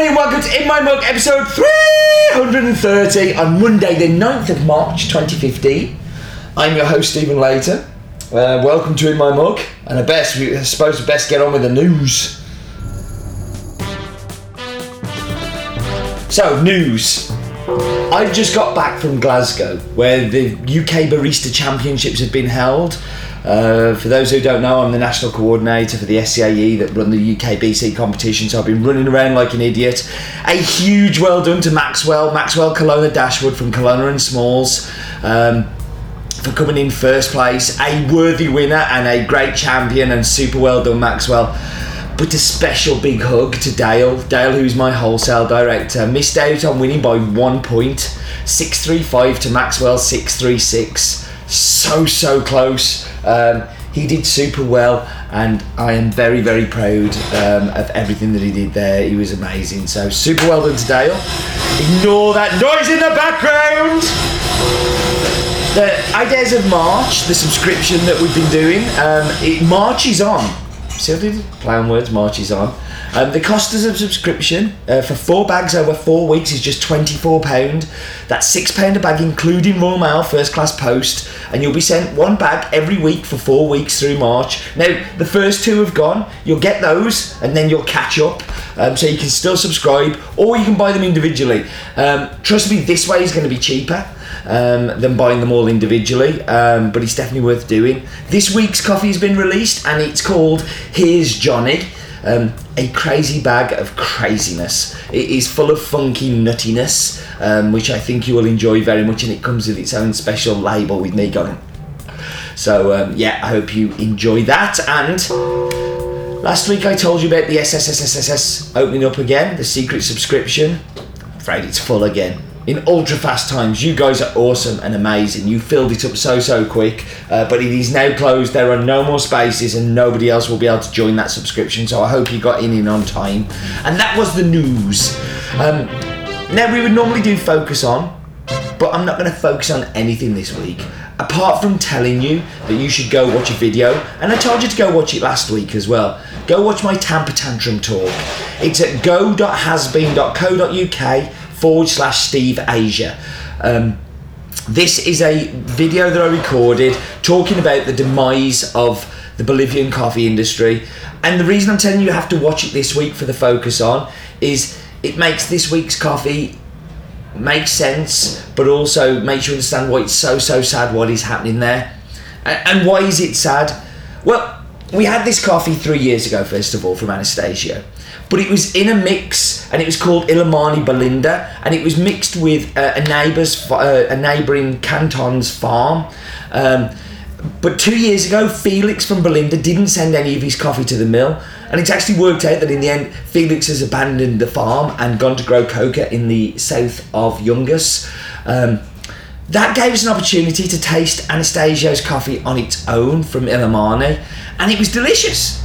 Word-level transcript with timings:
In 0.00 0.14
My 0.66 0.80
Mug, 0.80 1.04
episode 1.04 1.46
330 1.48 3.34
on 3.34 3.60
Monday, 3.60 3.98
the 3.98 4.08
9th 4.08 4.48
of 4.48 4.64
March 4.64 5.08
2015. 5.08 5.94
I'm 6.56 6.74
your 6.74 6.86
host, 6.86 7.10
Stephen 7.10 7.38
Leighton. 7.38 7.80
Uh, 8.32 8.62
welcome 8.64 8.94
to 8.94 9.10
In 9.10 9.18
My 9.18 9.28
Mug, 9.36 9.60
and 9.86 9.98
I, 9.98 10.02
best, 10.02 10.38
I 10.38 10.62
suppose 10.62 11.00
we 11.00 11.06
best 11.06 11.28
get 11.28 11.42
on 11.42 11.52
with 11.52 11.60
the 11.60 11.68
news. 11.68 12.38
So, 16.34 16.62
news. 16.62 17.30
I've 18.10 18.32
just 18.32 18.54
got 18.54 18.74
back 18.74 19.02
from 19.02 19.20
Glasgow, 19.20 19.76
where 19.96 20.26
the 20.30 20.54
UK 20.54 21.10
Barista 21.10 21.54
Championships 21.54 22.20
have 22.20 22.32
been 22.32 22.46
held. 22.46 22.98
Uh, 23.44 23.94
for 23.94 24.08
those 24.08 24.30
who 24.30 24.40
don't 24.40 24.60
know, 24.60 24.82
I'm 24.82 24.92
the 24.92 24.98
national 24.98 25.32
coordinator 25.32 25.96
for 25.96 26.04
the 26.04 26.18
SCAE 26.18 26.78
that 26.80 26.90
run 26.90 27.10
the 27.10 27.32
UK 27.32 27.58
BC 27.58 27.96
competition, 27.96 28.48
so 28.48 28.58
I've 28.58 28.66
been 28.66 28.84
running 28.84 29.08
around 29.08 29.34
like 29.34 29.54
an 29.54 29.62
idiot. 29.62 30.10
A 30.46 30.56
huge 30.56 31.18
well 31.18 31.42
done 31.42 31.62
to 31.62 31.70
Maxwell, 31.70 32.34
Maxwell 32.34 32.74
Colonna 32.74 33.10
Dashwood 33.10 33.56
from 33.56 33.72
Colonna 33.72 34.08
and 34.08 34.20
Smalls. 34.20 34.90
Um, 35.22 35.64
for 36.42 36.52
coming 36.52 36.76
in 36.76 36.90
first 36.90 37.32
place, 37.32 37.78
a 37.80 38.12
worthy 38.12 38.48
winner 38.48 38.86
and 38.90 39.06
a 39.06 39.26
great 39.26 39.56
champion, 39.56 40.10
and 40.10 40.26
super 40.26 40.58
well 40.58 40.84
done, 40.84 41.00
Maxwell. 41.00 41.58
But 42.18 42.34
a 42.34 42.38
special 42.38 43.00
big 43.00 43.22
hug 43.22 43.54
to 43.60 43.74
Dale. 43.74 44.20
Dale, 44.24 44.52
who's 44.52 44.76
my 44.76 44.92
wholesale 44.92 45.48
director, 45.48 46.06
missed 46.06 46.36
out 46.36 46.62
on 46.66 46.78
winning 46.78 47.00
by 47.00 47.18
one 47.18 47.62
point, 47.62 48.18
635 48.44 49.40
to 49.40 49.50
Maxwell 49.50 49.96
636. 49.96 51.29
So, 51.50 52.06
so 52.06 52.40
close. 52.40 53.08
Um, 53.24 53.64
he 53.92 54.06
did 54.06 54.24
super 54.24 54.64
well, 54.64 55.00
and 55.32 55.64
I 55.76 55.92
am 55.94 56.12
very, 56.12 56.40
very 56.40 56.64
proud 56.64 57.16
um, 57.34 57.68
of 57.70 57.90
everything 57.90 58.32
that 58.34 58.42
he 58.42 58.52
did 58.52 58.72
there. 58.72 59.08
He 59.08 59.16
was 59.16 59.32
amazing. 59.32 59.88
So, 59.88 60.08
super 60.10 60.48
well 60.48 60.64
done 60.64 60.76
to 60.76 60.86
Dale. 60.86 61.20
Ignore 61.80 62.34
that 62.34 62.52
noise 62.60 62.88
in 62.88 63.00
the 63.00 63.10
background. 63.16 64.02
The 65.74 66.16
Ideas 66.16 66.52
of 66.52 66.68
March, 66.70 67.26
the 67.26 67.34
subscription 67.34 67.98
that 68.06 68.20
we've 68.20 68.34
been 68.34 68.50
doing, 68.50 68.82
um, 68.98 69.26
it 69.42 69.62
marches 69.68 70.20
on. 70.20 70.48
See 70.90 71.14
I 71.14 71.18
did? 71.18 71.42
Play 71.60 71.74
on 71.74 71.88
words, 71.88 72.10
marches 72.12 72.52
on. 72.52 72.72
Um, 73.12 73.32
the 73.32 73.40
cost 73.40 73.74
of 73.74 73.92
a 73.92 73.98
subscription 73.98 74.72
uh, 74.86 75.02
for 75.02 75.16
four 75.16 75.44
bags 75.44 75.74
over 75.74 75.94
four 75.94 76.28
weeks 76.28 76.52
is 76.52 76.60
just 76.60 76.80
£24. 76.82 77.88
That's 78.28 78.54
£6 78.54 78.96
a 78.96 79.00
bag, 79.00 79.20
including 79.20 79.80
Royal 79.80 79.98
Mail 79.98 80.22
First 80.22 80.52
Class 80.52 80.78
Post, 80.78 81.28
and 81.52 81.60
you'll 81.60 81.74
be 81.74 81.80
sent 81.80 82.16
one 82.16 82.36
bag 82.36 82.72
every 82.72 82.98
week 82.98 83.24
for 83.24 83.36
four 83.36 83.68
weeks 83.68 83.98
through 83.98 84.18
March. 84.18 84.62
Now, 84.76 85.04
the 85.18 85.24
first 85.24 85.64
two 85.64 85.82
have 85.82 85.92
gone, 85.92 86.30
you'll 86.44 86.60
get 86.60 86.80
those, 86.80 87.40
and 87.42 87.56
then 87.56 87.68
you'll 87.68 87.82
catch 87.82 88.20
up. 88.20 88.44
Um, 88.78 88.96
so 88.96 89.08
you 89.08 89.18
can 89.18 89.28
still 89.28 89.56
subscribe, 89.56 90.16
or 90.36 90.56
you 90.56 90.64
can 90.64 90.76
buy 90.76 90.92
them 90.92 91.02
individually. 91.02 91.64
Um, 91.96 92.30
trust 92.42 92.70
me, 92.70 92.80
this 92.80 93.08
way 93.08 93.24
is 93.24 93.32
going 93.32 93.44
to 93.44 93.50
be 93.50 93.60
cheaper. 93.60 94.06
Um, 94.46 94.98
than 95.00 95.18
buying 95.18 95.38
them 95.38 95.52
all 95.52 95.68
individually, 95.68 96.40
um, 96.44 96.92
but 96.92 97.02
it's 97.02 97.14
definitely 97.14 97.42
worth 97.42 97.68
doing. 97.68 98.06
This 98.28 98.54
week's 98.54 98.84
coffee 98.84 99.08
has 99.08 99.20
been 99.20 99.36
released 99.36 99.86
and 99.86 100.00
it's 100.00 100.22
called 100.22 100.62
Here's 100.62 101.38
Johnny. 101.38 101.84
Um, 102.22 102.52
a 102.76 102.88
crazy 102.92 103.40
bag 103.42 103.72
of 103.72 103.96
craziness. 103.96 104.94
It 105.10 105.30
is 105.30 105.50
full 105.50 105.70
of 105.70 105.80
funky 105.80 106.30
nuttiness, 106.30 107.24
um, 107.40 107.72
which 107.72 107.90
I 107.90 107.98
think 107.98 108.28
you 108.28 108.34
will 108.34 108.46
enjoy 108.46 108.82
very 108.82 109.04
much, 109.04 109.22
and 109.22 109.32
it 109.32 109.42
comes 109.42 109.66
with 109.68 109.78
its 109.78 109.94
own 109.94 110.12
special 110.12 110.54
label 110.54 111.00
with 111.00 111.14
me 111.14 111.30
it. 111.30 111.58
So, 112.56 112.92
um, 112.92 113.16
yeah, 113.16 113.40
I 113.42 113.48
hope 113.48 113.74
you 113.74 113.92
enjoy 113.94 114.42
that. 114.42 114.78
And 114.86 116.42
last 116.42 116.68
week 116.68 116.84
I 116.84 116.94
told 116.94 117.22
you 117.22 117.28
about 117.28 117.48
the 117.48 117.56
SSSSS 117.56 118.76
opening 118.76 119.04
up 119.04 119.16
again, 119.16 119.56
the 119.56 119.64
secret 119.64 120.02
subscription. 120.02 120.80
I'm 120.98 121.38
afraid 121.38 121.64
it's 121.64 121.78
full 121.78 122.04
again 122.04 122.49
in 122.70 122.86
ultra 122.86 123.16
fast 123.16 123.50
times. 123.50 123.82
You 123.82 123.96
guys 123.96 124.22
are 124.22 124.32
awesome 124.36 124.78
and 124.84 124.94
amazing. 124.94 125.48
You 125.48 125.58
filled 125.58 125.90
it 125.90 126.04
up 126.04 126.16
so 126.16 126.38
so 126.38 126.64
quick, 126.64 127.04
uh, 127.28 127.48
but 127.48 127.60
it 127.60 127.72
is 127.72 127.92
now 127.92 128.16
closed. 128.16 128.52
There 128.52 128.70
are 128.70 128.80
no 128.80 129.02
more 129.02 129.18
spaces, 129.18 129.74
and 129.74 129.92
nobody 129.92 130.30
else 130.30 130.48
will 130.48 130.56
be 130.56 130.68
able 130.68 130.78
to 130.78 130.92
join 130.92 131.16
that 131.16 131.32
subscription. 131.32 131.88
So 131.88 132.00
I 132.00 132.08
hope 132.08 132.32
you 132.32 132.40
got 132.40 132.62
in 132.62 132.72
in 132.72 132.86
on 132.86 133.04
time. 133.04 133.46
And 133.84 133.98
that 133.98 134.14
was 134.16 134.36
the 134.36 134.44
news. 134.44 135.18
Um, 135.54 135.86
now 136.54 136.72
we 136.72 136.80
would 136.80 136.92
normally 136.92 137.22
do 137.22 137.36
focus 137.36 137.82
on, 137.82 138.16
but 138.78 138.94
I'm 138.94 139.04
not 139.04 139.18
going 139.18 139.28
to 139.28 139.36
focus 139.36 139.72
on 139.72 139.82
anything 139.96 140.34
this 140.34 140.56
week. 140.56 140.80
Apart 141.18 141.60
from 141.60 141.76
telling 141.78 142.22
you 142.22 142.40
that 142.66 142.74
you 142.74 142.88
should 142.88 143.10
go 143.10 143.26
watch 143.36 143.50
a 143.50 143.54
video, 143.54 143.94
and 144.20 144.30
I 144.32 144.36
told 144.36 144.62
you 144.62 144.68
to 144.68 144.76
go 144.76 144.96
watch 144.96 145.12
it 145.12 145.22
last 145.22 145.50
week 145.50 145.74
as 145.74 145.88
well. 145.88 146.20
Go 146.46 146.62
watch 146.62 146.84
my 146.84 146.94
Tamper 146.94 147.32
Tantrum 147.32 147.80
talk. 147.80 148.12
It's 148.62 148.80
at 148.80 149.02
go.hasbean.co.uk 149.04 151.32
forward 151.60 151.88
slash 151.88 152.20
Steve 152.28 152.58
Asia. 152.66 153.18
Um, 153.60 153.98
this 154.68 155.06
is 155.06 155.20
a 155.20 155.48
video 155.48 156.10
that 156.10 156.20
I 156.20 156.26
recorded 156.26 156.96
talking 157.22 157.58
about 157.58 157.86
the 157.86 157.92
demise 157.92 158.74
of 158.74 159.06
the 159.36 159.44
Bolivian 159.44 159.90
coffee 159.90 160.26
industry. 160.26 160.86
And 161.22 161.38
the 161.38 161.44
reason 161.44 161.70
I'm 161.70 161.78
telling 161.78 162.00
you 162.00 162.06
you 162.06 162.12
have 162.12 162.28
to 162.30 162.38
watch 162.38 162.64
it 162.64 162.72
this 162.72 162.96
week 162.96 163.14
for 163.14 163.26
the 163.26 163.34
focus 163.34 163.80
on 163.80 164.10
is 164.40 164.82
it 165.02 165.18
makes 165.18 165.50
this 165.50 165.70
week's 165.70 165.98
coffee 165.98 166.58
make 167.34 167.68
sense, 167.68 168.46
but 168.56 168.66
also 168.66 169.20
makes 169.20 169.46
you 169.46 169.54
understand 169.54 169.90
why 169.90 170.00
it's 170.00 170.12
so, 170.12 170.38
so 170.38 170.62
sad 170.62 170.94
what 170.94 171.10
is 171.10 171.22
happening 171.22 171.60
there. 171.60 171.96
And 172.44 172.86
why 172.86 173.00
is 173.00 173.20
it 173.20 173.34
sad? 173.34 173.70
Well, 174.24 174.59
we 174.92 175.04
had 175.04 175.24
this 175.24 175.44
coffee 175.44 175.74
three 175.74 175.98
years 175.98 176.26
ago, 176.26 176.44
first 176.44 176.74
of 176.74 176.84
all, 176.84 176.96
from 176.96 177.10
Anastasio 177.10 177.84
but 178.30 178.38
it 178.38 178.48
was 178.48 178.74
in 178.74 178.88
a 178.88 178.94
mix 178.94 179.70
and 179.72 179.82
it 179.82 179.86
was 179.86 180.00
called 180.00 180.28
Illimani 180.28 180.86
Belinda 180.86 181.54
and 181.64 181.74
it 181.74 181.82
was 181.82 181.98
mixed 181.98 182.36
with 182.36 182.74
uh, 182.78 182.92
a 182.94 183.04
neighbour's 183.04 183.70
uh, 183.70 184.06
a 184.08 184.16
neighbouring 184.16 184.80
canton's 184.80 185.54
farm. 185.54 186.10
Um, 186.52 186.90
but 187.60 187.78
two 187.78 187.98
years 187.98 188.26
ago 188.26 188.48
Felix 188.48 189.04
from 189.04 189.22
Belinda 189.22 189.60
didn't 189.60 189.88
send 189.88 190.14
any 190.14 190.36
of 190.36 190.42
his 190.42 190.54
coffee 190.54 190.84
to 190.84 190.96
the 190.96 191.04
mill 191.04 191.42
and 191.70 191.80
it's 191.80 191.90
actually 191.90 192.18
worked 192.18 192.44
out 192.44 192.60
that 192.60 192.70
in 192.70 192.80
the 192.80 192.88
end 192.88 193.12
Felix 193.12 193.66
has 193.66 193.82
abandoned 193.82 194.40
the 194.40 194.46
farm 194.46 194.94
and 194.98 195.18
gone 195.18 195.36
to 195.36 195.44
grow 195.44 195.66
coca 195.66 196.12
in 196.14 196.28
the 196.28 196.56
south 196.56 197.12
of 197.12 197.38
Yungas. 197.38 198.08
Um, 198.46 198.80
that 199.50 199.76
gave 199.76 199.92
us 199.92 200.04
an 200.04 200.12
opportunity 200.12 200.66
to 200.66 200.80
taste 200.80 201.28
Anastasio's 201.28 202.00
coffee 202.00 202.42
on 202.44 202.58
its 202.58 202.86
own 202.88 203.22
from 203.22 203.46
Illimani 203.46 204.22
and 204.58 204.72
it 204.72 204.78
was 204.78 204.90
delicious 204.92 205.60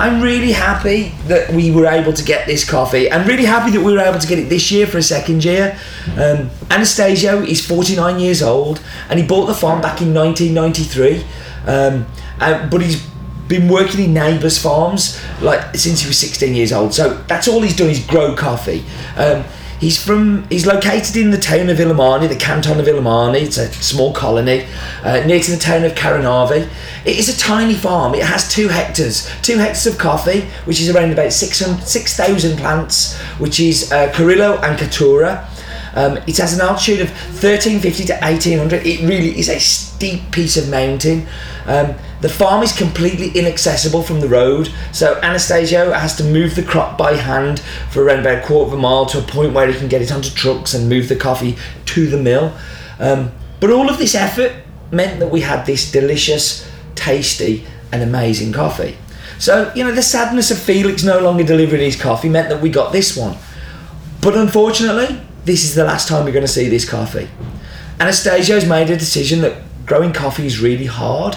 I'm 0.00 0.22
really 0.22 0.52
happy 0.52 1.12
that 1.26 1.50
we 1.52 1.70
were 1.70 1.84
able 1.84 2.14
to 2.14 2.24
get 2.24 2.46
this 2.46 2.68
coffee. 2.68 3.12
I'm 3.12 3.26
really 3.26 3.44
happy 3.44 3.70
that 3.72 3.82
we 3.82 3.92
were 3.92 3.98
able 3.98 4.18
to 4.18 4.26
get 4.26 4.38
it 4.38 4.48
this 4.48 4.72
year 4.72 4.86
for 4.86 4.96
a 4.96 5.02
second 5.02 5.44
year. 5.44 5.78
Um, 6.12 6.48
Anastasio 6.70 7.42
is 7.42 7.64
49 7.66 8.18
years 8.18 8.42
old 8.42 8.82
and 9.10 9.20
he 9.20 9.26
bought 9.26 9.44
the 9.44 9.54
farm 9.54 9.82
back 9.82 10.00
in 10.00 10.14
1993. 10.14 11.22
Um, 11.66 12.06
uh, 12.40 12.66
but 12.70 12.80
he's 12.80 13.06
been 13.46 13.68
working 13.68 14.04
in 14.04 14.14
neighbours' 14.14 14.56
farms 14.56 15.20
like 15.42 15.74
since 15.76 16.00
he 16.00 16.08
was 16.08 16.16
16 16.16 16.54
years 16.54 16.72
old. 16.72 16.94
So 16.94 17.22
that's 17.24 17.46
all 17.46 17.60
he's 17.60 17.76
done 17.76 17.90
is 17.90 18.02
grow 18.06 18.34
coffee. 18.34 18.82
Um, 19.16 19.44
He's 19.80 20.02
from. 20.02 20.46
He's 20.50 20.66
located 20.66 21.16
in 21.16 21.30
the 21.30 21.38
town 21.38 21.70
of 21.70 21.78
Illimani, 21.78 22.28
the 22.28 22.36
canton 22.36 22.78
of 22.78 22.86
Illimani. 22.86 23.40
It's 23.40 23.56
a 23.56 23.72
small 23.72 24.12
colony 24.12 24.66
uh, 25.02 25.24
near 25.26 25.40
to 25.40 25.50
the 25.50 25.56
town 25.56 25.84
of 25.84 25.94
Caranavi. 25.94 26.68
It 27.06 27.16
is 27.16 27.34
a 27.34 27.38
tiny 27.38 27.72
farm. 27.72 28.14
It 28.14 28.22
has 28.22 28.52
two 28.52 28.68
hectares, 28.68 29.26
two 29.40 29.56
hectares 29.56 29.86
of 29.86 29.96
coffee, 29.96 30.42
which 30.66 30.82
is 30.82 30.90
around 30.90 31.12
about 31.12 31.32
6,000 31.32 32.58
plants, 32.58 33.18
which 33.38 33.58
is 33.58 33.90
uh, 33.90 34.12
Criollo 34.12 34.62
and 34.62 34.78
Caturra. 34.78 35.48
Um, 35.94 36.18
it 36.26 36.36
has 36.38 36.54
an 36.54 36.60
altitude 36.60 37.00
of 37.00 37.10
1350 37.10 38.04
to 38.06 38.12
1800. 38.14 38.86
It 38.86 39.00
really 39.00 39.38
is 39.38 39.48
a 39.48 39.58
steep 39.58 40.30
piece 40.30 40.56
of 40.56 40.68
mountain. 40.68 41.26
Um, 41.66 41.94
the 42.20 42.28
farm 42.28 42.62
is 42.62 42.76
completely 42.76 43.30
inaccessible 43.38 44.02
from 44.02 44.20
the 44.20 44.28
road, 44.28 44.70
so 44.92 45.18
Anastasio 45.22 45.92
has 45.92 46.16
to 46.16 46.24
move 46.24 46.54
the 46.54 46.62
crop 46.62 46.98
by 46.98 47.14
hand 47.14 47.60
for 47.90 48.02
around 48.02 48.20
about 48.20 48.44
a 48.44 48.46
quarter 48.46 48.68
of 48.68 48.78
a 48.78 48.80
mile 48.80 49.06
to 49.06 49.18
a 49.18 49.22
point 49.22 49.54
where 49.54 49.66
he 49.66 49.78
can 49.78 49.88
get 49.88 50.02
it 50.02 50.12
onto 50.12 50.30
trucks 50.30 50.74
and 50.74 50.88
move 50.88 51.08
the 51.08 51.16
coffee 51.16 51.56
to 51.86 52.08
the 52.08 52.18
mill. 52.18 52.52
Um, 52.98 53.32
but 53.58 53.70
all 53.70 53.88
of 53.88 53.98
this 53.98 54.14
effort 54.14 54.52
meant 54.90 55.20
that 55.20 55.30
we 55.30 55.40
had 55.40 55.64
this 55.64 55.90
delicious, 55.90 56.70
tasty, 56.94 57.66
and 57.92 58.02
amazing 58.02 58.52
coffee. 58.52 58.96
So, 59.38 59.72
you 59.74 59.84
know, 59.84 59.92
the 59.92 60.02
sadness 60.02 60.50
of 60.50 60.58
Felix 60.58 61.02
no 61.02 61.20
longer 61.20 61.44
delivering 61.44 61.80
his 61.80 62.00
coffee 62.00 62.28
meant 62.28 62.50
that 62.50 62.60
we 62.60 62.68
got 62.68 62.92
this 62.92 63.16
one. 63.16 63.36
But 64.20 64.36
unfortunately, 64.36 65.18
this 65.44 65.64
is 65.64 65.74
the 65.74 65.84
last 65.84 66.08
time 66.08 66.24
you're 66.24 66.32
going 66.32 66.46
to 66.46 66.48
see 66.48 66.68
this 66.68 66.88
coffee. 66.88 67.28
Anastasio's 67.98 68.66
made 68.66 68.90
a 68.90 68.96
decision 68.96 69.40
that 69.42 69.62
growing 69.86 70.12
coffee 70.12 70.46
is 70.46 70.60
really 70.60 70.86
hard 70.86 71.36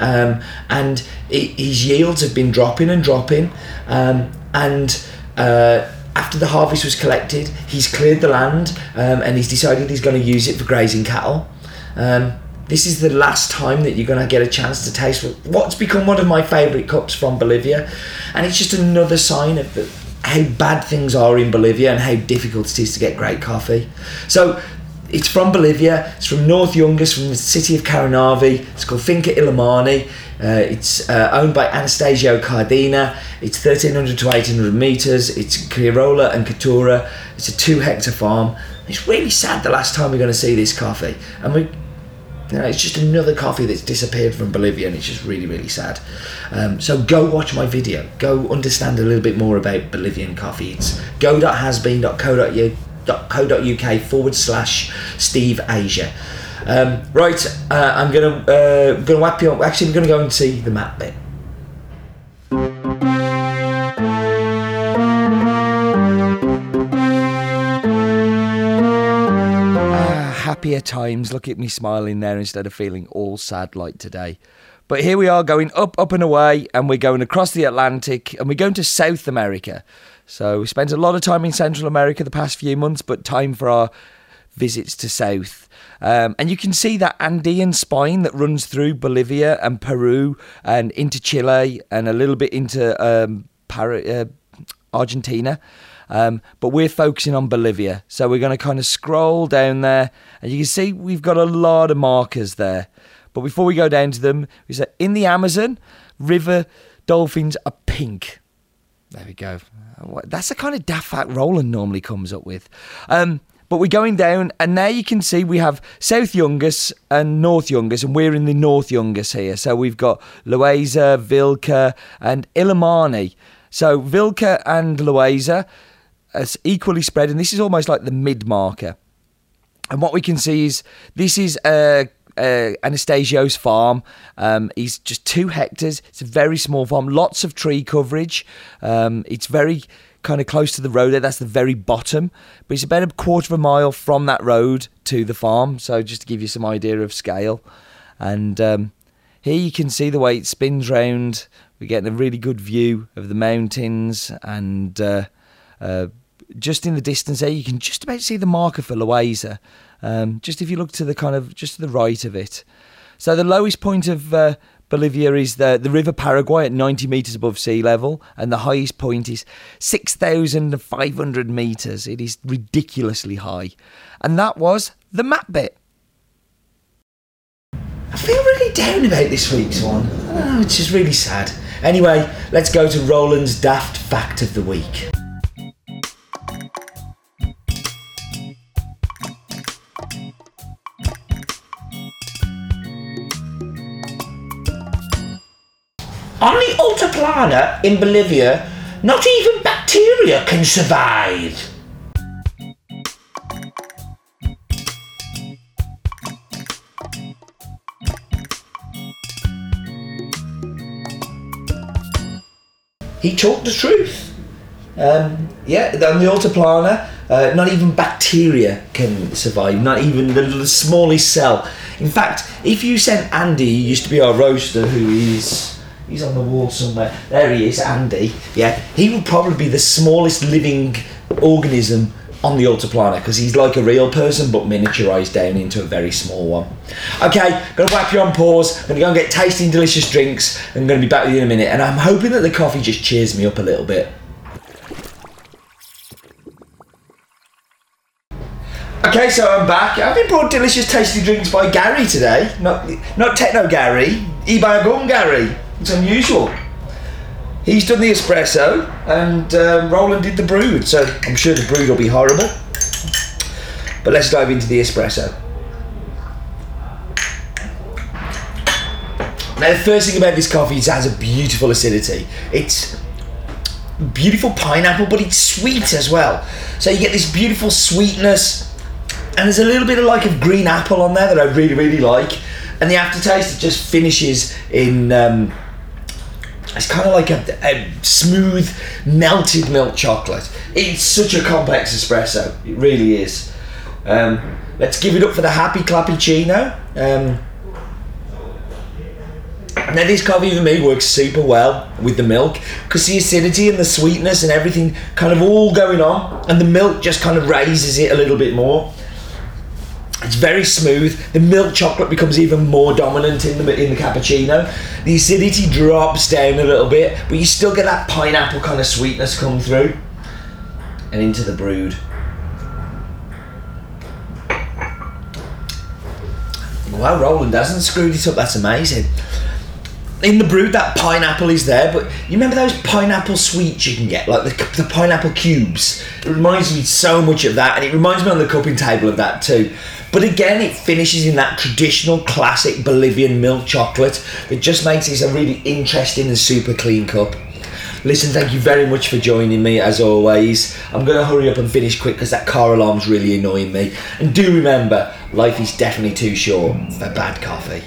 um, 0.00 0.42
and 0.68 1.06
it, 1.30 1.58
his 1.58 1.86
yields 1.86 2.20
have 2.20 2.34
been 2.34 2.50
dropping 2.50 2.90
and 2.90 3.02
dropping. 3.02 3.50
Um, 3.86 4.30
and 4.52 5.04
uh, 5.36 5.90
after 6.14 6.38
the 6.38 6.46
harvest 6.46 6.84
was 6.84 6.94
collected, 6.94 7.48
he's 7.68 7.92
cleared 7.92 8.20
the 8.20 8.28
land 8.28 8.78
um, 8.94 9.22
and 9.22 9.36
he's 9.36 9.48
decided 9.48 9.90
he's 9.90 10.00
going 10.00 10.20
to 10.20 10.26
use 10.26 10.48
it 10.48 10.56
for 10.56 10.64
grazing 10.64 11.04
cattle. 11.04 11.48
Um, 11.96 12.38
this 12.68 12.86
is 12.86 13.00
the 13.00 13.10
last 13.10 13.50
time 13.50 13.84
that 13.84 13.92
you're 13.92 14.06
going 14.06 14.20
to 14.20 14.26
get 14.26 14.42
a 14.42 14.46
chance 14.46 14.84
to 14.84 14.92
taste 14.92 15.24
what's 15.46 15.76
become 15.76 16.06
one 16.06 16.18
of 16.18 16.26
my 16.26 16.42
favourite 16.42 16.88
cups 16.88 17.14
from 17.14 17.38
Bolivia, 17.38 17.88
and 18.34 18.44
it's 18.44 18.58
just 18.58 18.72
another 18.72 19.16
sign 19.16 19.56
of 19.56 19.72
the 19.74 19.88
how 20.26 20.42
bad 20.58 20.80
things 20.80 21.14
are 21.14 21.38
in 21.38 21.52
Bolivia 21.52 21.92
and 21.92 22.00
how 22.00 22.16
difficult 22.26 22.66
it 22.66 22.80
is 22.80 22.92
to 22.94 22.98
get 22.98 23.16
great 23.16 23.40
coffee. 23.40 23.88
So 24.26 24.60
it's 25.08 25.28
from 25.28 25.52
Bolivia. 25.52 26.12
It's 26.16 26.26
from 26.26 26.48
North 26.48 26.72
Yungas, 26.72 27.14
from 27.14 27.28
the 27.28 27.36
city 27.36 27.76
of 27.76 27.82
Caranavi. 27.82 28.66
It's 28.74 28.84
called 28.84 29.02
Finca 29.02 29.30
Illimani. 29.30 30.08
Uh, 30.42 30.72
it's 30.72 31.08
uh, 31.08 31.30
owned 31.32 31.54
by 31.54 31.68
Anastasio 31.68 32.40
Cardina. 32.40 33.16
It's 33.40 33.64
1,300 33.64 34.18
to 34.18 34.26
1,800 34.26 34.74
meters. 34.74 35.36
It's 35.38 35.64
Criollo 35.68 36.34
and 36.34 36.44
Caturra. 36.44 37.08
It's 37.36 37.46
a 37.46 37.56
two 37.56 37.78
hectare 37.78 38.12
farm. 38.12 38.56
It's 38.88 39.06
really 39.06 39.30
sad 39.30 39.62
the 39.62 39.70
last 39.70 39.94
time 39.94 40.10
we're 40.10 40.18
going 40.18 40.28
to 40.28 40.34
see 40.34 40.56
this 40.56 40.76
coffee. 40.76 41.14
And 41.40 41.54
we, 41.54 41.68
you 42.50 42.58
know, 42.58 42.64
it's 42.64 42.80
just 42.80 42.96
another 42.96 43.34
coffee 43.34 43.66
that's 43.66 43.82
disappeared 43.82 44.34
from 44.34 44.52
Bolivia, 44.52 44.86
and 44.86 44.96
it's 44.96 45.06
just 45.06 45.24
really, 45.24 45.46
really 45.46 45.68
sad. 45.68 46.00
Um, 46.50 46.80
so 46.80 47.02
go 47.02 47.28
watch 47.28 47.54
my 47.54 47.66
video. 47.66 48.08
Go 48.18 48.48
understand 48.48 48.98
a 48.98 49.02
little 49.02 49.22
bit 49.22 49.36
more 49.36 49.56
about 49.56 49.90
Bolivian 49.90 50.36
coffee. 50.36 50.72
It's 50.72 51.00
go.hasbean.co.uk 51.18 54.00
forward 54.02 54.34
slash 54.34 54.92
Steve 55.18 55.60
Asia. 55.68 56.12
Um, 56.66 57.02
right, 57.12 57.46
uh, 57.70 57.92
I'm 57.96 58.12
gonna 58.12 58.44
uh, 58.50 59.00
gonna 59.02 59.20
wrap 59.20 59.40
you 59.40 59.52
up. 59.52 59.60
Actually, 59.60 59.88
we're 59.88 59.94
gonna 59.94 60.08
go 60.08 60.20
and 60.20 60.32
see 60.32 60.60
the 60.60 60.70
map 60.70 60.98
bit. 60.98 61.14
Happier 70.66 70.80
times. 70.80 71.32
Look 71.32 71.46
at 71.46 71.58
me 71.58 71.68
smiling 71.68 72.18
there 72.18 72.36
instead 72.36 72.66
of 72.66 72.74
feeling 72.74 73.06
all 73.12 73.36
sad 73.36 73.76
like 73.76 73.98
today. 73.98 74.36
But 74.88 75.04
here 75.04 75.16
we 75.16 75.28
are 75.28 75.44
going 75.44 75.70
up, 75.76 75.96
up 75.96 76.10
and 76.10 76.24
away, 76.24 76.66
and 76.74 76.88
we're 76.88 76.96
going 76.98 77.22
across 77.22 77.52
the 77.52 77.62
Atlantic, 77.62 78.34
and 78.34 78.48
we're 78.48 78.54
going 78.54 78.74
to 78.74 78.82
South 78.82 79.28
America. 79.28 79.84
So 80.26 80.60
we 80.60 80.66
spent 80.66 80.90
a 80.90 80.96
lot 80.96 81.14
of 81.14 81.20
time 81.20 81.44
in 81.44 81.52
Central 81.52 81.86
America 81.86 82.24
the 82.24 82.32
past 82.32 82.58
few 82.58 82.76
months, 82.76 83.00
but 83.00 83.22
time 83.22 83.54
for 83.54 83.68
our 83.68 83.90
visits 84.54 84.96
to 84.96 85.08
South. 85.08 85.68
Um, 86.00 86.34
and 86.36 86.50
you 86.50 86.56
can 86.56 86.72
see 86.72 86.96
that 86.96 87.14
Andean 87.20 87.72
spine 87.72 88.22
that 88.22 88.34
runs 88.34 88.66
through 88.66 88.94
Bolivia 88.94 89.60
and 89.62 89.80
Peru 89.80 90.36
and 90.64 90.90
into 90.92 91.20
Chile 91.20 91.80
and 91.92 92.08
a 92.08 92.12
little 92.12 92.36
bit 92.36 92.52
into 92.52 93.00
um, 93.00 93.48
uh, 93.70 94.24
Argentina. 94.96 95.60
Um, 96.08 96.40
but 96.60 96.68
we're 96.68 96.88
focusing 96.88 97.34
on 97.34 97.48
Bolivia. 97.48 98.04
So 98.08 98.28
we're 98.28 98.38
going 98.38 98.56
to 98.56 98.64
kind 98.64 98.78
of 98.78 98.86
scroll 98.86 99.46
down 99.46 99.80
there, 99.80 100.10
and 100.40 100.52
you 100.52 100.58
can 100.58 100.66
see 100.66 100.92
we've 100.92 101.22
got 101.22 101.36
a 101.36 101.44
lot 101.44 101.90
of 101.90 101.96
markers 101.96 102.54
there. 102.54 102.88
But 103.32 103.40
before 103.40 103.64
we 103.64 103.74
go 103.74 103.88
down 103.88 104.12
to 104.12 104.20
them, 104.20 104.46
we 104.68 104.74
say 104.74 104.86
in 104.98 105.12
the 105.12 105.26
Amazon, 105.26 105.78
river 106.18 106.66
dolphins 107.06 107.56
are 107.66 107.74
pink. 107.86 108.40
There 109.10 109.24
we 109.26 109.34
go. 109.34 109.58
That's 110.24 110.48
the 110.48 110.54
kind 110.54 110.74
of 110.74 110.86
daft 110.86 111.06
fact 111.06 111.30
Roland 111.30 111.70
normally 111.70 112.00
comes 112.00 112.32
up 112.32 112.44
with. 112.44 112.68
Um, 113.08 113.40
but 113.68 113.78
we're 113.78 113.88
going 113.88 114.14
down, 114.14 114.52
and 114.60 114.78
there 114.78 114.90
you 114.90 115.02
can 115.02 115.20
see 115.20 115.42
we 115.42 115.58
have 115.58 115.82
South 115.98 116.32
Yungas 116.32 116.92
and 117.10 117.42
North 117.42 117.66
Yungas, 117.66 118.04
and 118.04 118.14
we're 118.14 118.34
in 118.34 118.44
the 118.44 118.54
North 118.54 118.88
Yungas 118.90 119.36
here. 119.36 119.56
So 119.56 119.74
we've 119.74 119.96
got 119.96 120.22
Loaiza, 120.44 121.20
Vilca, 121.20 121.94
and 122.20 122.46
Illimani. 122.54 123.34
So 123.76 124.00
Vilca 124.00 124.62
and 124.64 124.96
Loaiza 124.96 125.66
is 126.34 126.58
equally 126.64 127.02
spread, 127.02 127.28
and 127.28 127.38
this 127.38 127.52
is 127.52 127.60
almost 127.60 127.90
like 127.90 128.04
the 128.04 128.10
mid 128.10 128.48
marker. 128.48 128.96
And 129.90 130.00
what 130.00 130.14
we 130.14 130.22
can 130.22 130.38
see 130.38 130.64
is 130.64 130.82
this 131.14 131.36
is 131.36 131.58
uh, 131.62 132.04
uh, 132.38 132.72
Anastasio's 132.82 133.54
farm. 133.54 134.02
Um, 134.38 134.70
he's 134.76 134.98
just 134.98 135.26
two 135.26 135.48
hectares. 135.48 136.00
It's 136.08 136.22
a 136.22 136.24
very 136.24 136.56
small 136.56 136.86
farm, 136.86 137.08
lots 137.08 137.44
of 137.44 137.54
tree 137.54 137.84
coverage. 137.84 138.46
Um, 138.80 139.26
it's 139.28 139.46
very 139.46 139.82
kind 140.22 140.40
of 140.40 140.46
close 140.46 140.72
to 140.72 140.80
the 140.80 140.88
road 140.88 141.10
there. 141.10 141.20
That's 141.20 141.38
the 141.38 141.44
very 141.44 141.74
bottom, 141.74 142.30
but 142.66 142.76
it's 142.76 142.82
about 142.82 143.02
a 143.02 143.08
quarter 143.08 143.52
of 143.52 143.60
a 143.60 143.62
mile 143.62 143.92
from 143.92 144.24
that 144.24 144.42
road 144.42 144.88
to 145.04 145.22
the 145.22 145.34
farm. 145.34 145.78
So 145.80 146.02
just 146.02 146.22
to 146.22 146.26
give 146.26 146.40
you 146.40 146.48
some 146.48 146.64
idea 146.64 146.98
of 147.02 147.12
scale, 147.12 147.60
and 148.18 148.58
um, 148.58 148.92
here 149.42 149.60
you 149.60 149.70
can 149.70 149.90
see 149.90 150.08
the 150.08 150.18
way 150.18 150.38
it 150.38 150.46
spins 150.46 150.88
round. 150.88 151.46
We're 151.78 151.86
getting 151.86 152.08
a 152.08 152.16
really 152.16 152.38
good 152.38 152.60
view 152.60 153.08
of 153.16 153.28
the 153.28 153.34
mountains 153.34 154.30
and. 154.42 155.00
Uh, 155.00 155.24
uh, 155.80 156.06
just 156.58 156.86
in 156.86 156.94
the 156.94 157.00
distance 157.00 157.40
there, 157.40 157.50
you 157.50 157.64
can 157.64 157.78
just 157.78 158.04
about 158.04 158.20
see 158.20 158.36
the 158.36 158.46
marker 158.46 158.82
for 158.82 158.94
Loaiza. 158.94 159.58
Um, 160.02 160.40
just 160.40 160.62
if 160.62 160.70
you 160.70 160.76
look 160.76 160.92
to 160.92 161.04
the 161.04 161.14
kind 161.14 161.34
of 161.34 161.54
just 161.54 161.74
to 161.74 161.82
the 161.82 161.88
right 161.88 162.24
of 162.24 162.36
it. 162.36 162.64
So 163.18 163.34
the 163.34 163.44
lowest 163.44 163.80
point 163.80 164.08
of 164.08 164.32
uh, 164.32 164.54
Bolivia 164.88 165.34
is 165.34 165.56
the, 165.56 165.78
the 165.80 165.90
River 165.90 166.12
Paraguay 166.12 166.66
at 166.66 166.72
90 166.72 167.06
metres 167.06 167.34
above 167.34 167.58
sea 167.58 167.82
level, 167.82 168.22
and 168.36 168.52
the 168.52 168.58
highest 168.58 168.98
point 168.98 169.28
is 169.28 169.44
6,500 169.78 171.50
metres. 171.50 172.06
It 172.06 172.20
is 172.20 172.38
ridiculously 172.44 173.36
high. 173.36 173.70
And 174.20 174.38
that 174.38 174.58
was 174.58 174.92
the 175.10 175.24
map 175.24 175.50
bit. 175.50 175.76
I 177.72 178.16
feel 178.16 178.36
really 178.36 178.72
down 178.72 179.04
about 179.04 179.30
this 179.30 179.52
week's 179.52 179.82
one. 179.82 180.06
It's 180.62 180.76
just 180.76 180.92
really 180.92 181.12
sad. 181.12 181.50
Anyway, 181.82 182.28
let's 182.52 182.72
go 182.72 182.88
to 182.88 183.00
Roland's 183.00 183.60
daft 183.60 183.96
fact 183.96 184.42
of 184.42 184.54
the 184.54 184.62
week. 184.62 185.10
On 196.40 196.54
the 196.54 196.74
Altiplano 196.78 197.84
in 197.84 197.98
Bolivia, 197.98 198.70
not 199.02 199.26
even 199.26 199.62
bacteria 199.62 200.44
can 200.46 200.64
survive. 200.64 201.75
He 213.26 213.34
talked 213.34 213.64
the 213.64 213.72
truth. 213.72 214.32
Um, 214.96 215.48
yeah, 215.66 215.90
on 215.94 216.20
the 216.20 216.26
Altiplano, 216.26 217.10
uh, 217.28 217.52
not 217.56 217.72
even 217.72 217.90
bacteria 217.90 218.84
can 218.92 219.34
survive, 219.34 219.82
not 219.82 219.98
even 219.98 220.28
the, 220.28 220.42
the 220.42 220.66
smallest 220.66 221.32
cell. 221.32 221.68
In 221.98 222.08
fact, 222.08 222.48
if 222.62 222.84
you 222.84 222.98
sent 222.98 223.32
Andy, 223.32 223.64
who 223.64 223.88
used 223.88 224.04
to 224.04 224.10
be 224.10 224.20
our 224.20 224.32
roaster, 224.32 224.86
who 224.86 225.08
is 225.08 225.76
He's 226.08 226.22
on 226.22 226.34
the 226.34 226.40
wall 226.40 226.70
somewhere. 226.70 227.12
There 227.28 227.52
he 227.52 227.66
is, 227.66 227.80
Andy. 227.80 228.32
Yeah, 228.54 228.78
he 228.94 229.10
would 229.10 229.26
probably 229.26 229.58
be 229.58 229.68
the 229.68 229.80
smallest 229.80 230.44
living 230.44 230.94
organism 231.42 232.12
on 232.46 232.56
the 232.56 232.64
Altiplano 232.64 233.16
because 233.16 233.36
he's 233.36 233.56
like 233.56 233.76
a 233.76 233.82
real 233.82 234.10
person 234.10 234.52
but 234.52 234.62
miniaturized 234.62 235.32
down 235.32 235.56
into 235.56 235.82
a 235.82 235.84
very 235.84 236.12
small 236.12 236.48
one. 236.48 236.68
Okay, 237.20 237.64
gonna 237.74 237.92
whack 237.92 238.12
you 238.12 238.20
on 238.20 238.32
pause. 238.32 238.82
Gonna 238.86 239.00
go 239.00 239.06
and 239.06 239.16
get 239.16 239.30
tasty 239.32 239.68
delicious 239.68 240.08
drinks. 240.10 240.62
I'm 240.76 240.86
gonna 240.86 241.00
be 241.00 241.08
back 241.08 241.26
with 241.26 241.34
you 241.34 241.40
in 241.40 241.46
a 241.46 241.48
minute, 241.48 241.68
and 241.68 241.82
I'm 241.82 241.98
hoping 241.98 242.30
that 242.32 242.40
the 242.40 242.50
coffee 242.50 242.80
just 242.80 243.02
cheers 243.02 243.36
me 243.36 243.46
up 243.46 243.58
a 243.58 243.62
little 243.62 243.84
bit. 243.84 244.08
Okay, 249.04 249.28
so 249.28 249.48
I'm 249.48 249.66
back. 249.66 249.98
I've 249.98 250.14
been 250.14 250.28
brought 250.28 250.50
delicious 250.50 250.90
tasty 250.90 251.22
drinks 251.22 251.50
by 251.50 251.68
Gary 251.70 252.06
today. 252.06 252.54
Not 252.60 252.88
not 253.16 253.36
Techno 253.36 253.66
Gary, 253.68 254.24
Ibaragum 254.46 255.08
Gary. 255.08 255.56
It's 255.80 255.90
unusual. 255.90 256.48
He's 257.66 257.84
done 257.84 258.00
the 258.00 258.12
espresso 258.12 258.88
and 259.08 259.52
um, 259.56 259.92
Roland 259.92 260.22
did 260.22 260.36
the 260.36 260.44
brood. 260.44 260.86
so 260.86 261.04
I'm 261.24 261.34
sure 261.34 261.52
the 261.52 261.66
brood 261.66 261.88
will 261.88 261.96
be 261.96 262.06
horrible. 262.06 262.48
But 264.04 264.12
let's 264.12 264.30
dive 264.30 264.50
into 264.50 264.68
the 264.68 264.80
espresso. 264.80 265.34
Now, 269.58 269.72
the 269.72 269.78
first 269.84 270.08
thing 270.08 270.16
about 270.16 270.36
this 270.36 270.50
coffee 270.50 270.76
is 270.76 270.86
it 270.86 270.92
has 270.92 271.12
a 271.12 271.18
beautiful 271.18 271.72
acidity. 271.72 272.28
It's 272.52 273.00
beautiful 274.12 274.50
pineapple, 274.50 275.06
but 275.06 275.20
it's 275.20 275.36
sweet 275.36 275.92
as 275.92 276.08
well. 276.08 276.46
So 276.78 276.90
you 276.90 277.00
get 277.00 277.10
this 277.10 277.32
beautiful 277.32 277.72
sweetness, 277.72 278.72
and 279.36 279.38
there's 279.38 279.58
a 279.58 279.64
little 279.64 279.88
bit 279.88 279.98
of 279.98 280.04
like 280.04 280.24
of 280.24 280.40
green 280.40 280.68
apple 280.68 281.02
on 281.02 281.14
there 281.14 281.34
that 281.34 281.40
I 281.40 281.50
really, 281.52 281.74
really 281.74 281.98
like. 281.98 282.38
And 282.80 282.88
the 282.88 282.96
aftertaste 282.96 283.60
just 283.60 283.90
finishes 283.90 284.54
in. 284.70 285.10
Um, 285.10 285.52
it's 286.76 286.90
kind 286.90 287.08
of 287.08 287.14
like 287.14 287.30
a, 287.30 287.66
a, 287.66 287.90
smooth 288.02 288.70
melted 289.06 289.70
milk 289.70 289.96
chocolate. 289.96 290.50
It's 290.74 291.02
such 291.02 291.34
a 291.34 291.42
complex 291.42 291.94
espresso. 291.94 292.54
It 292.66 292.76
really 292.76 293.16
is. 293.16 293.52
Um, 294.04 294.58
let's 294.78 295.00
give 295.00 295.16
it 295.16 295.22
up 295.22 295.34
for 295.34 295.40
the 295.40 295.50
happy 295.50 295.80
clappy 295.80 296.16
Um, 296.96 297.38
now 299.94 300.04
this 300.04 300.26
coffee 300.26 300.54
for 300.54 300.62
me 300.62 300.84
works 300.84 301.06
super 301.06 301.40
well 301.40 301.90
with 302.02 302.16
the 302.16 302.22
milk 302.22 302.58
because 302.84 303.06
the 303.06 303.18
acidity 303.18 303.68
and 303.68 303.78
the 303.78 303.84
sweetness 303.84 304.42
and 304.42 304.50
everything 304.52 304.96
kind 305.14 305.32
of 305.32 305.42
all 305.42 305.74
going 305.74 306.00
on, 306.00 306.44
and 306.50 306.60
the 306.60 306.64
milk 306.64 307.02
just 307.02 307.22
kind 307.22 307.38
of 307.38 307.48
raises 307.48 307.98
it 307.98 308.12
a 308.12 308.14
little 308.14 308.36
bit 308.36 308.54
more. 308.54 308.92
It's 310.26 310.34
very 310.34 310.64
smooth. 310.64 311.16
The 311.32 311.38
milk 311.38 311.72
chocolate 311.72 312.10
becomes 312.10 312.38
even 312.40 312.66
more 312.66 312.94
dominant 312.94 313.44
in 313.44 313.64
the 313.64 313.82
in 313.82 313.90
the 313.90 313.96
cappuccino. 313.96 314.68
The 315.04 315.14
acidity 315.14 315.70
drops 315.70 316.28
down 316.28 316.54
a 316.54 316.64
little 316.64 316.88
bit, 316.88 317.16
but 317.28 317.38
you 317.38 317.44
still 317.44 317.72
get 317.74 317.84
that 317.84 318.08
pineapple 318.08 318.58
kind 318.60 318.80
of 318.80 318.86
sweetness 318.86 319.38
come 319.38 319.60
through. 319.60 319.94
and 321.12 321.22
into 321.22 321.44
the 321.44 321.52
brood. 321.52 321.96
Wow, 326.90 327.20
Roland 327.20 327.54
hasn't 327.54 327.82
screwed 327.82 328.14
it 328.14 328.26
up. 328.26 328.34
That's 328.34 328.56
amazing. 328.56 329.04
In 330.26 330.38
the 330.38 330.44
brood, 330.44 330.72
that 330.72 330.96
pineapple 330.96 331.50
is 331.50 331.66
there, 331.66 331.92
but 331.92 332.10
you 332.28 332.32
remember 332.32 332.56
those 332.56 332.76
pineapple 332.82 333.36
sweets 333.36 333.86
you 333.86 333.94
can 333.94 334.08
get, 334.08 334.26
like 334.26 334.42
the, 334.42 334.82
the 334.82 334.88
pineapple 334.88 335.30
cubes. 335.30 336.04
It 336.18 336.30
reminds 336.30 336.74
me 336.74 336.82
so 336.82 337.22
much 337.22 337.44
of 337.44 337.54
that, 337.54 337.76
and 337.76 337.84
it 337.84 337.92
reminds 337.92 338.24
me 338.24 338.32
on 338.32 338.38
the 338.38 338.48
cupping 338.48 338.74
table 338.74 339.08
of 339.08 339.16
that 339.18 339.40
too. 339.40 339.72
But 340.10 340.24
again, 340.24 340.60
it 340.60 340.76
finishes 340.76 341.26
in 341.26 341.36
that 341.36 341.60
traditional 341.60 342.18
classic 342.18 342.84
Bolivian 342.84 343.40
milk 343.40 343.66
chocolate 343.66 344.20
that 344.48 344.56
just 344.56 344.84
makes 344.84 345.08
it 345.08 345.22
a 345.22 345.32
really 345.32 345.62
interesting 345.64 346.26
and 346.26 346.36
super 346.36 346.74
clean 346.74 347.06
cup. 347.06 347.36
Listen, 348.02 348.32
thank 348.32 348.52
you 348.52 348.58
very 348.58 348.84
much 348.84 349.10
for 349.10 349.18
joining 349.18 349.62
me 349.62 349.78
as 349.78 350.00
always. 350.00 350.76
I'm 350.92 351.04
going 351.04 351.18
to 351.18 351.24
hurry 351.24 351.48
up 351.48 351.58
and 351.58 351.70
finish 351.70 352.00
quick 352.00 352.16
because 352.16 352.30
that 352.30 352.48
car 352.48 352.74
alarm's 352.74 353.06
really 353.06 353.38
annoying 353.38 353.70
me. 353.70 353.94
And 354.18 354.34
do 354.34 354.56
remember, 354.56 355.14
life 355.32 355.60
is 355.60 355.76
definitely 355.76 356.16
too 356.16 356.34
short 356.34 356.76
for 356.94 357.14
bad 357.14 357.40
coffee. 357.40 357.84